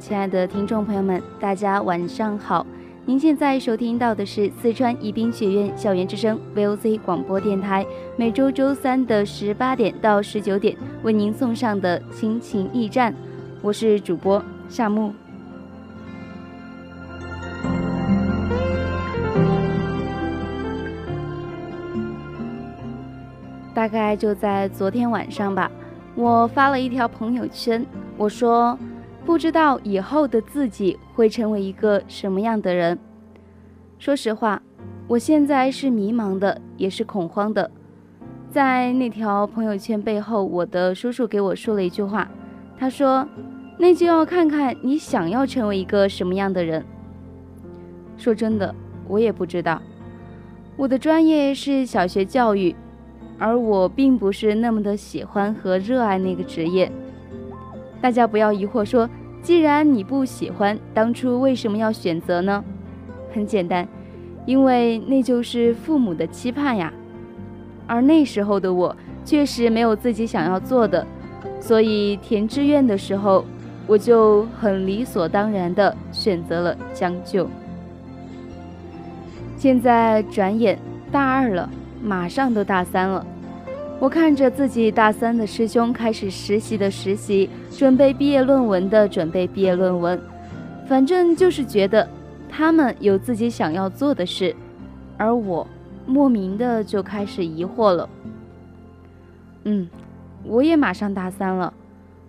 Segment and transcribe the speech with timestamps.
[0.00, 2.66] 亲爱的听众朋友们，大家晚上好！
[3.04, 13.14] 您现在收听到的是四川宜宾学院校园之声 VOC 广播电台，每周周三的十八点到十九点为您送上的亲情驿站，
[13.60, 15.12] 我是主播夏木。
[23.74, 25.70] 大概就在昨天晚上吧，
[26.14, 27.84] 我发了一条朋友圈，
[28.16, 28.78] 我说。
[29.24, 32.98] 不知道以后的自己会成为一个什么样的人。
[33.98, 34.60] 说实话，
[35.06, 37.70] 我现在是迷茫的，也是恐慌的。
[38.50, 42.28] 在那条朋友圈背后，我的叔叔给我说了一句话，
[42.78, 43.28] 他说
[43.78, 46.84] ：“那就要看看你想要成为一个什么样的人。”
[48.18, 48.74] 说真的，
[49.06, 49.80] 我也不知道。
[50.76, 52.74] 我的专业是小学教育，
[53.38, 56.90] 而我并不是那么的喜欢和热爱那个职业。
[58.00, 59.08] 大家不要疑惑，说
[59.42, 62.64] 既然你不喜欢，当初为什么要选择呢？
[63.32, 63.86] 很简单，
[64.46, 66.92] 因为那就是父母的期盼呀。
[67.86, 71.06] 而那时候的我确实没有自己想要做的，
[71.60, 73.44] 所以填志愿的时候，
[73.86, 77.48] 我就很理所当然的选择了将就。
[79.56, 80.78] 现在转眼
[81.12, 81.68] 大二了，
[82.02, 83.26] 马上都大三了。
[84.00, 90.18] 我看着自己大三的师兄开始实习的实习，准备毕业论文的准备毕业论文，
[90.88, 92.08] 反正就是觉得
[92.48, 94.56] 他们有自己想要做的事，
[95.18, 95.66] 而我
[96.06, 98.08] 莫名的就开始疑惑了。
[99.64, 99.86] 嗯，
[100.44, 101.70] 我也马上大三了，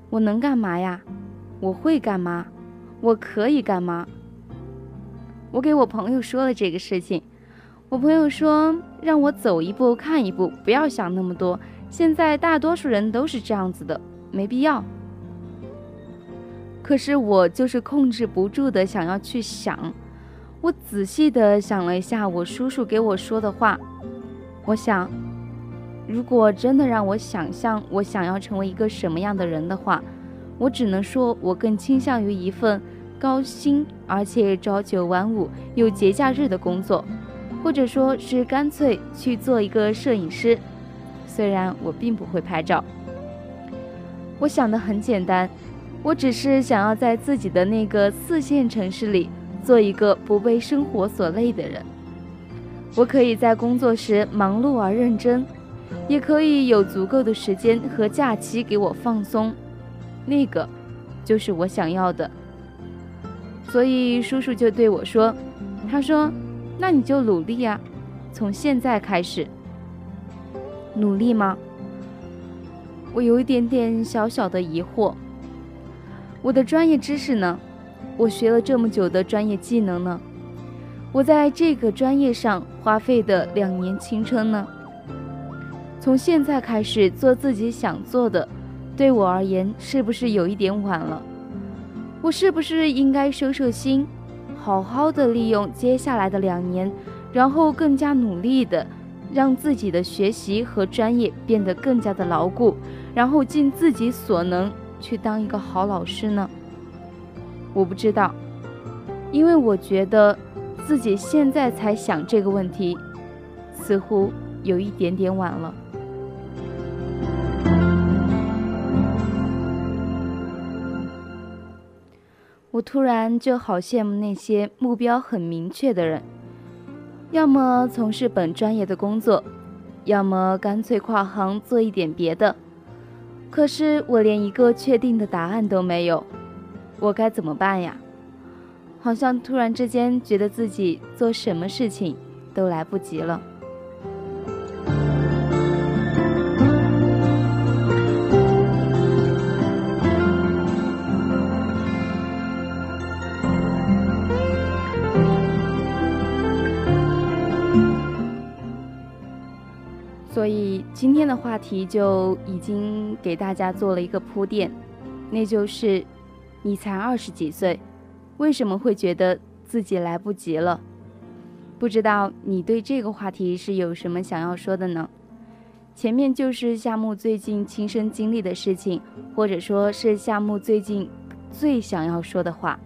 [0.10, 1.00] 我能干嘛呀？
[1.62, 2.46] 我会干嘛？
[3.00, 4.06] 我可以干嘛？
[5.52, 7.24] 我给我朋友说了这个事情。
[7.92, 11.60] 我朋友说让我走一步看一步，不要想那么多。
[11.90, 14.00] 现在大多数人都是这样子的，
[14.32, 14.82] 没必要。
[16.82, 19.94] 可是我就是控制不住的想要去想。
[20.62, 23.78] 我仔细的想了一下我叔叔给我说的话，
[24.64, 25.12] 我想，
[26.08, 30.02] 如果真的让我想象我想要成为一个什么样的人的话，
[30.58, 32.82] 我只能说我更倾向于一份
[33.20, 37.04] 高薪而且朝九晚五有节假日的工作。
[37.64, 40.58] 或者说是干脆去做一个摄影师，
[41.28, 42.84] 虽然我并不会拍照。
[44.40, 45.48] 我想的很简单，
[46.02, 49.30] 我只是想要在自己的那个四线城市里
[49.64, 51.86] 做一个不被生活所累的人。
[52.96, 55.46] 我可以在工作时忙碌而认真，
[56.08, 59.54] 也可以有足够的时间和假期给我放松，
[60.26, 60.68] 那个
[61.24, 62.30] 就是我想要的。
[63.70, 65.34] 所以叔叔就对我说
[65.90, 66.30] ：“他说。”
[66.78, 67.80] 那你就努力呀，
[68.34, 69.48] 从现在开始
[70.96, 71.58] 努力吗？
[73.14, 75.14] 我有一点点小小的疑惑。
[76.42, 77.60] 我的专业知识呢？
[78.18, 80.20] 我学了这么久的专业技能呢？
[81.12, 84.68] 我在这个专业上花费的两年青春呢？
[86.00, 88.48] 从现在开始做自己想做的，
[88.98, 91.22] 对我而言是不是有一点晚了？
[92.22, 94.08] 我是不是应该收收心，
[94.64, 96.92] 好好的利用接下来的两年，
[97.34, 98.86] 然后更加努力的
[99.34, 102.76] 让自己的学习和专业变得更加的牢固，
[103.16, 106.48] 然后尽自己所能去当一个好老师呢？
[107.74, 108.36] 我不知道，
[109.32, 110.38] 因为我觉得
[110.86, 112.96] 自己现在才想这个问题，
[113.74, 114.32] 似乎
[114.62, 115.74] 有一点点晚了。
[122.72, 126.24] 我突然就好羡慕那些目标很明确的人，
[127.32, 129.44] 要么从事本专业的工作，
[130.06, 132.56] 要么干脆跨行做一点别的。
[133.50, 136.24] 可是我连一个确定的答案都没有，
[137.02, 137.98] 我该怎么办呀？
[139.02, 142.16] 好像突然之间觉得自己做什么事情
[142.54, 143.42] 都来不及了。
[161.32, 164.70] 的话题就已经给大家做了一个铺垫，
[165.32, 166.04] 那就是
[166.62, 167.80] 你才二十几岁，
[168.36, 170.82] 为什么会觉得自己来不及了？
[171.80, 175.10] 不知道你对这个话题是有什么想要说的呢？
[175.96, 179.02] 前面就是夏木最近亲身经历的事情，
[179.34, 181.10] 或者说是夏木最近
[181.50, 182.78] 最想要说的话。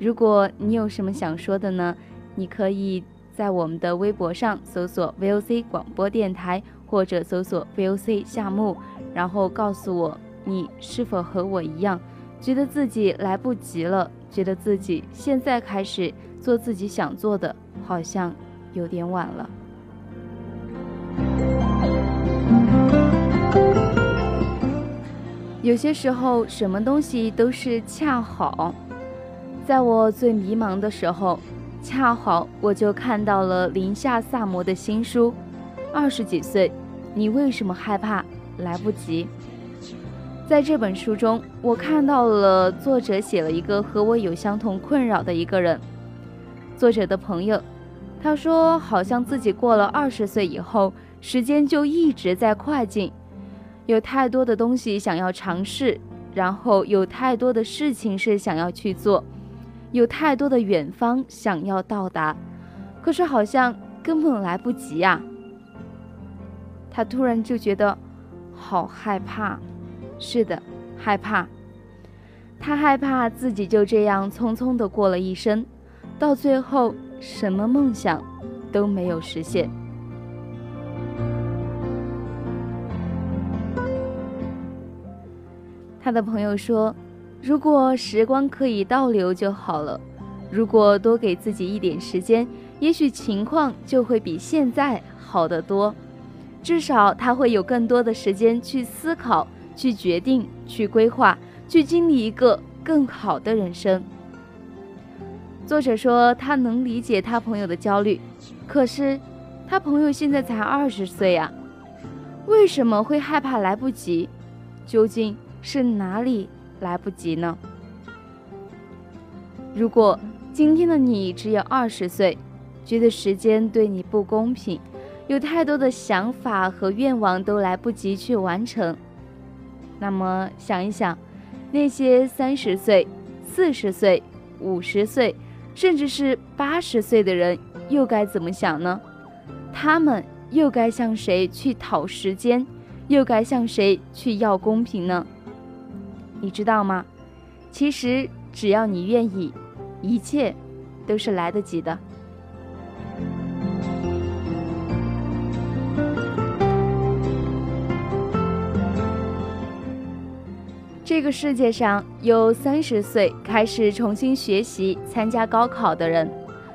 [0.00, 1.96] 如果你有什么想说的呢？
[2.34, 3.04] 你可以。
[3.34, 8.76] 在我们的微博上搜索 VOC 广播电台，或者搜索 VOC 夏目，
[9.14, 11.98] 然后告诉我你是否和我一样，
[12.40, 17.56] 觉得自己来不及了，觉得自己现在开始做自己想做的，
[17.86, 18.34] 好像
[18.74, 19.48] 有点晚了。
[25.62, 28.74] 有些时候，什么东西都是恰好。
[29.64, 31.38] 在我最迷茫的时候。
[31.82, 35.30] 恰好我就看到了林夏萨摩的新书，
[35.92, 36.70] 《二十几岁，
[37.12, 38.24] 你为什么害怕
[38.58, 39.24] 来不及》。
[40.48, 45.78] 在这本书中，我看到了作者写了一个和我有相同困扰的一个人。
[46.76, 47.60] 作者的朋友，
[48.22, 53.10] 他说好像自己过了二十岁以后，时间就一直在快进，
[53.86, 55.98] 有太多的东西想要尝试，
[56.32, 59.24] 然后有太多的事情是想要去做。
[59.92, 62.34] 有太多的远方想要到达，
[63.02, 65.20] 可是好像根本来不及呀。
[66.90, 67.96] 他突然就觉得
[68.54, 69.58] 好害怕，
[70.18, 70.60] 是的，
[70.96, 71.46] 害怕。
[72.58, 75.64] 他害怕自己就这样匆匆的过了一生，
[76.18, 78.22] 到最后什么梦想
[78.72, 79.70] 都没有实现。
[86.00, 86.94] 他的朋友说。
[87.42, 90.00] 如果时光可以倒流就好了，
[90.48, 92.46] 如果多给自己一点时间，
[92.78, 95.92] 也许情况就会比现在好得多。
[96.62, 99.44] 至少他会有更多的时间去思考、
[99.74, 101.36] 去决定、去规划、
[101.68, 104.00] 去经历一个更好的人生。
[105.66, 108.20] 作者说他能理解他朋友的焦虑，
[108.68, 109.18] 可是
[109.66, 111.52] 他朋友现在才二十岁呀，
[112.46, 114.28] 为什么会害怕来不及？
[114.86, 116.48] 究竟是哪里？
[116.82, 117.56] 来不及呢。
[119.74, 120.18] 如果
[120.52, 122.36] 今天的你只有二十岁，
[122.84, 124.78] 觉得时间对你不公平，
[125.28, 128.94] 有太多的想法和愿望都来不及去完成，
[129.98, 131.16] 那么想一想，
[131.70, 133.06] 那些三十岁、
[133.46, 134.22] 四十岁、
[134.60, 135.34] 五十岁，
[135.74, 137.58] 甚至是八十岁的人，
[137.88, 139.00] 又该怎么想呢？
[139.72, 142.66] 他们又该向谁去讨时间？
[143.08, 145.26] 又该向谁去要公平呢？
[146.42, 147.04] 你知道吗？
[147.70, 149.54] 其实只要你愿意，
[150.02, 150.52] 一切
[151.06, 151.96] 都是来得及的。
[161.04, 166.28] 这个世界上有三十岁开始重新学习、参加高考的人，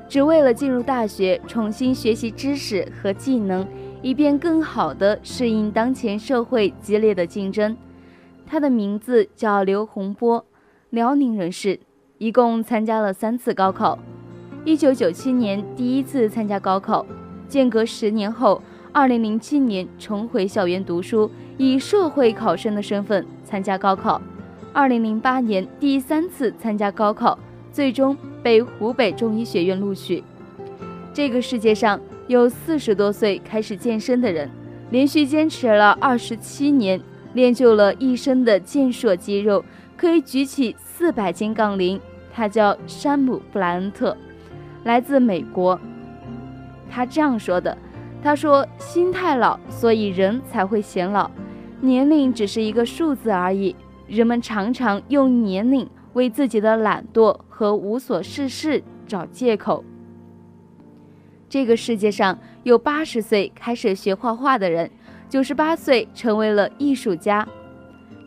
[0.07, 3.67] 只为了进入大学重新学习知识和技能，
[4.01, 7.75] 以便更好地适应当前社会激烈的竞争。
[8.49, 10.45] 他的名字叫刘洪波，
[10.89, 11.79] 辽宁人士，
[12.17, 13.99] 一共参加了三次高考。
[14.63, 17.05] 一九九七年第一次参加高考，
[17.49, 18.61] 间隔十年后，
[18.93, 24.21] 二零零七年重回校园读书，以社会考生的身份参加高考。
[24.73, 27.37] 二零零八年第三次参加高考，
[27.71, 30.23] 最终被湖北中医学院录取。
[31.13, 34.49] 这个世界上有四十多岁开始健身的人，
[34.91, 37.01] 连续坚持了二十七年，
[37.37, 39.63] 练就了一身的健硕肌肉，
[39.95, 42.01] 可以举起四百斤杠铃。
[42.33, 44.17] 他叫山姆·布莱恩特，
[44.83, 45.79] 来自美国。
[46.89, 47.77] 他这样说的
[48.23, 51.29] ：“他说，心太老，所以人才会显老。
[51.79, 53.75] 年龄只是一个数字而已。
[54.07, 59.83] 人们常常用年龄为自己的懒惰和无所事事找借口。
[61.47, 64.89] 这个世界上有八十岁开始学画画的人，
[65.29, 67.47] 九十八岁成为了艺术家。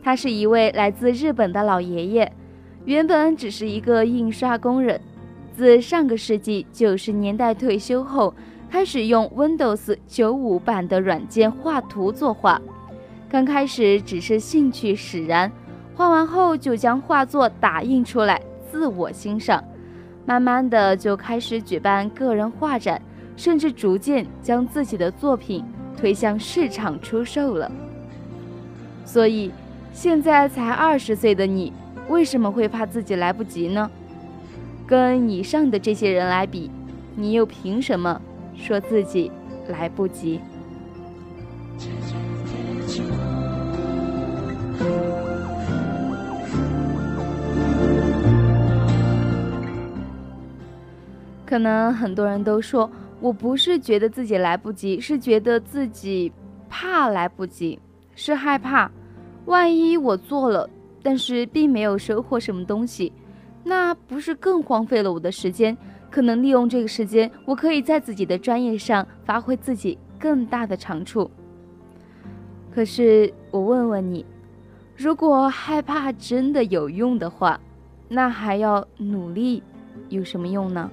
[0.02, 2.32] 他是一位来自日本的老爷爷，
[2.84, 5.00] 原本只是一个印刷工人，
[5.54, 8.34] 自上个世纪九十年代退休后。”
[8.70, 12.62] 开始用 Windows 九五版的软件画图作画，
[13.28, 15.50] 刚开始只是兴趣使然，
[15.96, 18.40] 画完后就将画作打印出来
[18.70, 19.64] 自我欣赏，
[20.24, 23.02] 慢慢的就开始举办个人画展，
[23.36, 25.64] 甚至逐渐将自己的作品
[26.00, 27.70] 推向市场出售了。
[29.04, 29.52] 所以，
[29.92, 31.72] 现在才二十岁的你，
[32.08, 33.90] 为什么会怕自己来不及呢？
[34.86, 36.70] 跟以上的这些人来比，
[37.14, 38.20] 你又凭什么？
[38.56, 39.30] 说自己
[39.68, 40.38] 来不及，
[51.46, 52.90] 可能很多人都说，
[53.20, 56.32] 我不是觉得自己来不及，是觉得自己
[56.68, 57.78] 怕来不及，
[58.14, 58.90] 是害怕，
[59.44, 60.68] 万一我做了，
[61.02, 63.12] 但是并没有收获什么东西，
[63.62, 65.76] 那不是更荒废了我的时间？
[66.10, 71.30] 可能利用这个时间，我可以在自己的专业上发挥自己更大的长处。
[72.74, 74.24] 可是我问问你，
[74.96, 77.60] 如果害怕真的有用的话，
[78.08, 79.62] 那还要努力
[80.08, 80.90] 有什么用呢？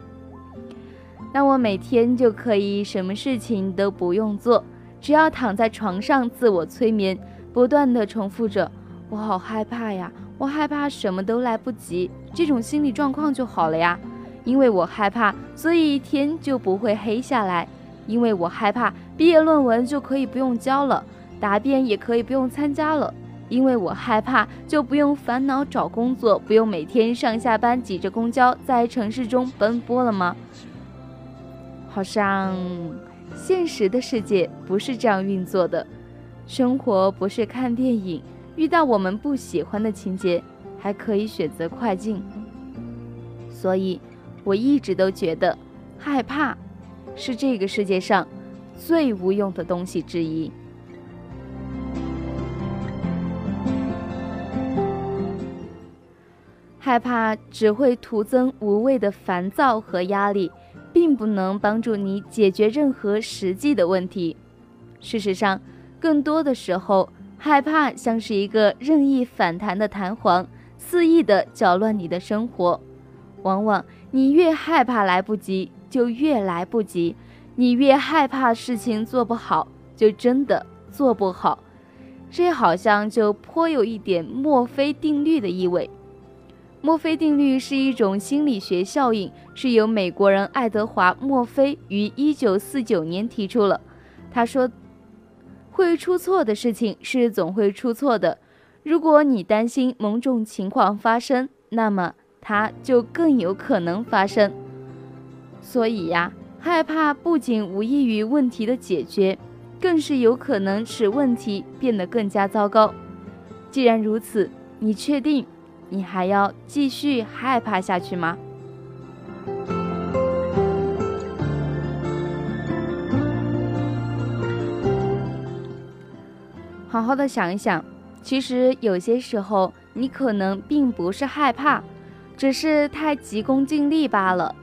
[1.38, 4.64] 那我每天就可以什么事情都不用做，
[5.00, 7.16] 只要躺在床上自我催眠，
[7.54, 8.72] 不断的重复着
[9.08, 14.00] “我好害怕呀，我害怕什么都来不及”，这种心理状况就好了呀。
[14.46, 17.68] 因为我害怕，所以天就不会黑下来。
[18.08, 21.04] 因为我害怕，毕业论文就可以不用交了，
[21.40, 23.14] 答辩也可以不用参加了。
[23.48, 30.36] 因为我害怕，就不用烦恼找工作，不用每天上下班挤着公交在城市中奔波了吗？
[31.88, 32.56] 好像
[33.36, 35.86] 现实的世界不是这样运作的，
[36.46, 38.22] 生活不是看电影，
[38.56, 40.44] 遇到我们不喜欢的情节，
[40.78, 42.22] 还可以选择快进。
[43.50, 44.00] 所以。
[44.44, 45.58] 我一直都觉得，
[45.98, 46.58] 害怕
[47.18, 48.26] 是这个世界上
[48.78, 50.50] 最无用的东西之一。
[56.80, 60.50] 害怕只会徒增无谓的烦躁和压力，
[60.94, 64.36] 并不能帮助你解决任何实际的问题。
[65.00, 65.62] 事实上，
[66.00, 72.82] 更多的时候，害怕像是一个任意反弹的弹簧，肆意的搅乱你的生活，
[73.44, 73.86] 往往。
[74.12, 77.14] 你越害怕来不及，就越来不及；
[77.56, 81.60] 你越害怕事情做不好，就真的做不好。
[82.32, 85.90] 这好像就颇有一点墨菲定律的意味。
[86.88, 93.82] 墨菲定律是一种心理学效应，是由美国人爱德华·墨菲于1949年提出了。
[94.32, 94.72] 他说
[95.70, 98.38] ：“会出错的事情是总会出错的。
[98.84, 104.50] 如果你担心某种情况发生，那么。”它就更有可能发生，
[105.60, 109.38] 所以呀，害怕不仅无异于问题的解决，
[109.82, 112.94] 更是有可能使问题变得更加糟糕。
[113.70, 115.46] 既然如此，你确定
[115.90, 118.38] 你还要继续害怕下去吗？
[126.90, 127.84] 好好的想一想，
[128.22, 131.84] 其实有些时候你可能并不是害怕。
[132.38, 134.54] 只是太急功近利罢了。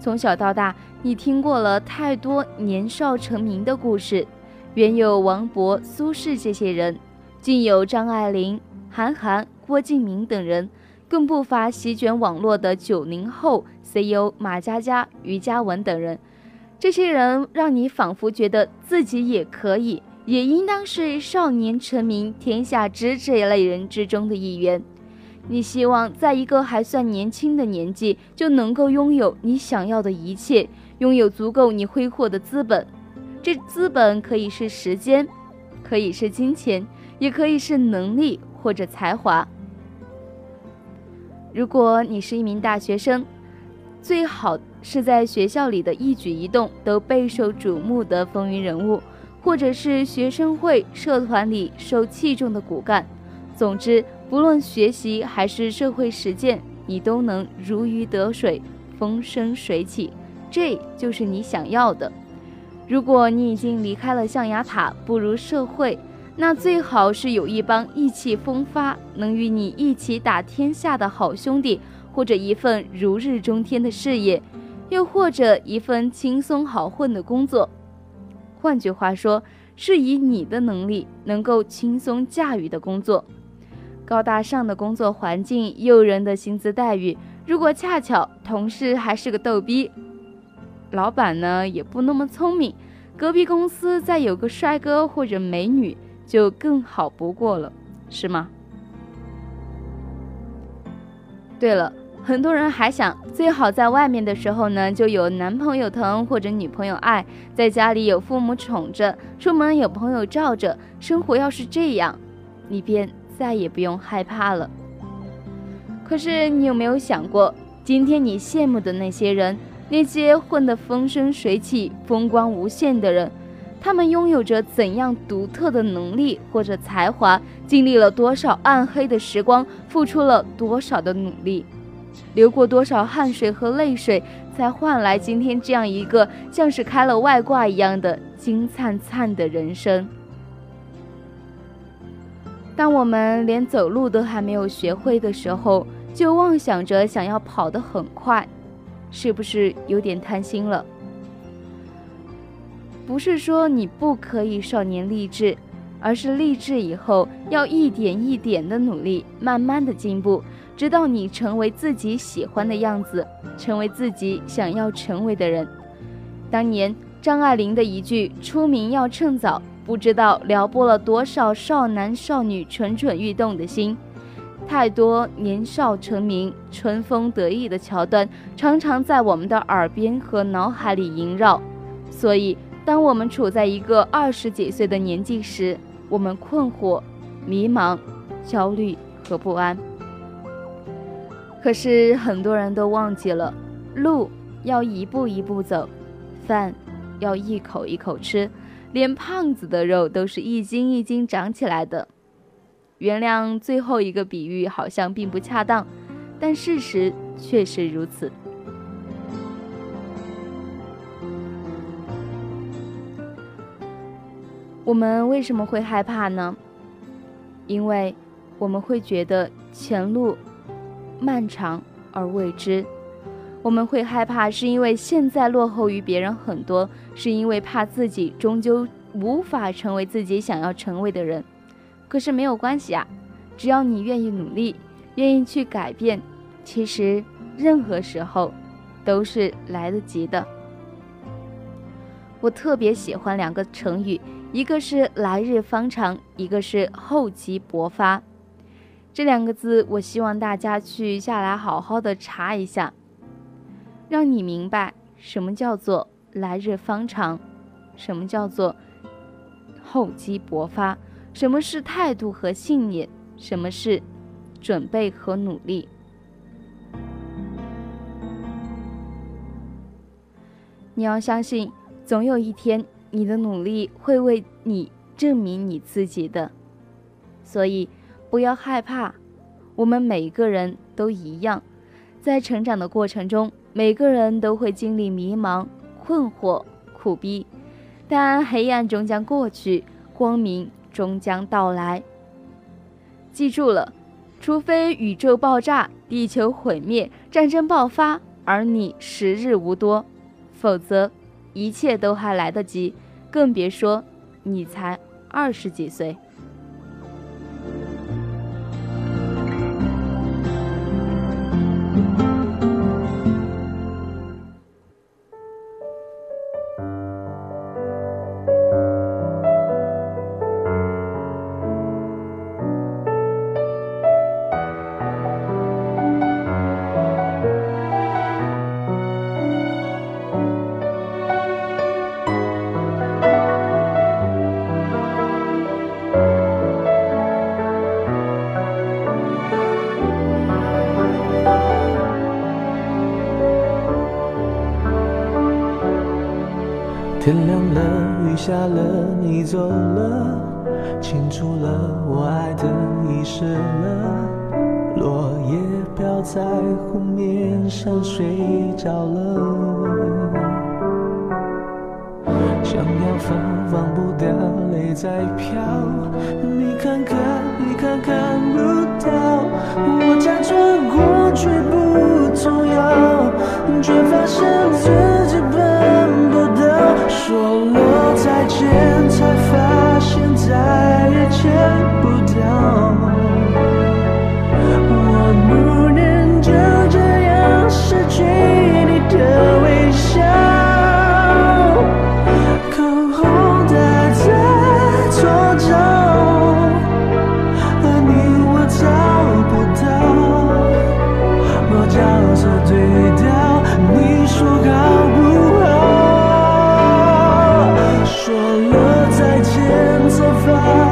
[0.00, 4.26] 从小到大，你听过了太多年少成名的故事，
[4.74, 6.98] 原有王勃、苏轼这些人，
[7.40, 10.70] 竟有张爱玲、韩寒、郭敬明等人，
[11.10, 16.18] 更不乏席卷网络的九零后 CEO 马佳佳、于嘉文等人。
[16.78, 24.82] 这些人让你仿佛觉得自己也可以，也应当是少年成名天下知这一类人之中的一员。
[25.48, 30.66] 你希望在一个还算年轻的年纪就能够拥有你想要的一切，
[31.00, 32.86] 拥有足够你挥霍的资本。
[33.42, 35.28] 这资本可以是时间，
[35.82, 36.86] 可以是金钱，
[37.18, 39.46] 也可以是能力或者才华。
[41.52, 43.24] 如果你是一名大学生，
[44.02, 49.00] 最好是在学校里的一举一动都备受瞩目的风云人物，
[49.42, 53.06] 或者是学生会、社团里受器重的骨干。
[53.56, 58.62] 总之，不论学习还是社会实践，你都能如鱼得水、
[58.98, 60.12] 风生水起，
[60.50, 62.12] 这就是你想要的。
[62.86, 65.98] 如果你已经离开了象牙塔，步入社会，
[66.38, 71.78] 那最好是有一帮意气风发、能与你一起打天下的好兄弟。
[72.10, 74.42] 或者一份如日中天的事业，
[74.88, 77.70] 又或者一份轻松好混的工作。
[78.60, 79.40] 换句话说，
[79.76, 83.24] 是以你的能力能够轻松驾驭的工作。
[84.04, 87.16] 高大上的工作环境，诱人的薪资待遇。
[87.46, 89.88] 如果恰巧同事还是个逗逼，
[90.90, 92.74] 老板呢也不那么聪明，
[93.16, 95.96] 隔壁公司再有个帅哥或者美女，
[96.28, 97.72] 就更好不过了，
[98.08, 98.48] 是吗？
[101.58, 101.92] 对了。
[102.20, 112.18] 很多人还想，最好在外面的时候呢，就有男朋友疼或者女朋友爱，在家里有父母宠着，出门有朋友罩着，生活要是这样，
[112.68, 113.08] 你便
[113.38, 114.68] 再也不用害怕了。
[116.04, 119.56] 可是你有没有想过，今天你羡慕的那些人，
[119.88, 123.30] 那些混得风生水起、风光无限的人，
[123.80, 131.64] 他们拥有着怎样独特的能力或者才华，经历了多少暗黑的时光，付出了多少的努力？
[132.34, 134.22] 流过多少汗水和泪水，
[134.56, 140.06] 才换来今天这样一个像是开了外挂一样的金灿灿的人生？
[142.76, 148.46] 当我们连走路都还没有学会的时候，就妄想着想要跑得很快，
[149.10, 150.84] 是不是有点贪心了？
[153.08, 155.56] 不是说你不可以少年立志，
[155.98, 160.42] 而是立志以后要一点一点的努力，慢慢的进步。
[160.76, 165.66] 直到你成为自己喜欢的样子，成为自己想要成为的人。
[166.50, 173.96] 当年张爱玲的一句“出名要趁早”，不知道撩拨了多少少男少女蠢蠢欲动的心。
[174.68, 181.58] 太多年少成名、春风得意的桥段，常常在我们的耳边和脑海里萦绕。
[182.10, 182.56] 所以，
[182.88, 187.02] 当我们处在一个二十几岁的年纪时，我们困惑、
[187.44, 187.98] 迷茫、
[188.42, 188.96] 焦虑
[189.28, 189.76] 和不安。
[191.62, 193.52] 可是很多人都忘记了，
[193.94, 194.30] 路
[194.64, 195.86] 要一步一步走，
[196.46, 196.74] 饭
[197.18, 198.50] 要一口一口吃，
[198.94, 202.08] 连胖子的肉都是一斤一斤长起来的。
[202.96, 205.86] 原谅最后一个比喻好像并不恰当，
[206.40, 208.32] 但事实确实如此。
[214.88, 216.56] 我们为什么会害怕呢？
[217.66, 218.14] 因为
[218.58, 220.34] 我们会觉得前路。
[221.20, 222.82] 漫长而未知，
[223.60, 231.44] 我们会害怕，是因为现在落后于别人很多，是因为怕自己终究无法成为自己想要成为的人。
[232.08, 233.06] 可是没有关系啊，
[233.58, 234.74] 只要你愿意努力，
[235.16, 236.18] 愿意去改变，
[236.64, 237.22] 其实
[237.58, 238.54] 任何时候
[239.04, 240.46] 都是来得及的。
[242.40, 244.18] 我特别喜欢两个成语，
[244.50, 248.22] 一个是来日方长，一个是厚积薄发。
[249.12, 252.94] 这两个字，我希望大家去下来好好的查一下，
[254.08, 257.38] 让你明白什么叫做来日方长，
[257.94, 258.74] 什么叫做
[259.84, 260.96] 厚积薄发，
[261.34, 263.06] 什么是态度和信念，
[263.36, 264.02] 什么是
[264.62, 265.86] 准备和努力。
[270.94, 271.70] 你要相信，
[272.06, 276.50] 总有一天，你的努力会为你证明你自己的，
[277.42, 277.88] 所以。
[278.30, 279.14] 不要害怕，
[279.74, 281.62] 我们每个人都一样，
[282.20, 285.66] 在成长的过程中，每个人都会经历迷茫、
[286.04, 287.46] 困惑、苦逼，
[288.06, 292.02] 但黑暗终将过去，光明终将到来。
[293.32, 293.94] 记住了，
[294.42, 300.04] 除非宇宙爆炸、地球毁灭、战争爆发，而你时日无多，
[300.52, 301.10] 否则
[301.58, 302.94] 一切都还来得及，
[303.32, 304.04] 更别说
[304.44, 304.96] 你才
[305.28, 306.16] 二十几岁。
[358.88, 359.37] 到了，
[410.10, 410.87] survive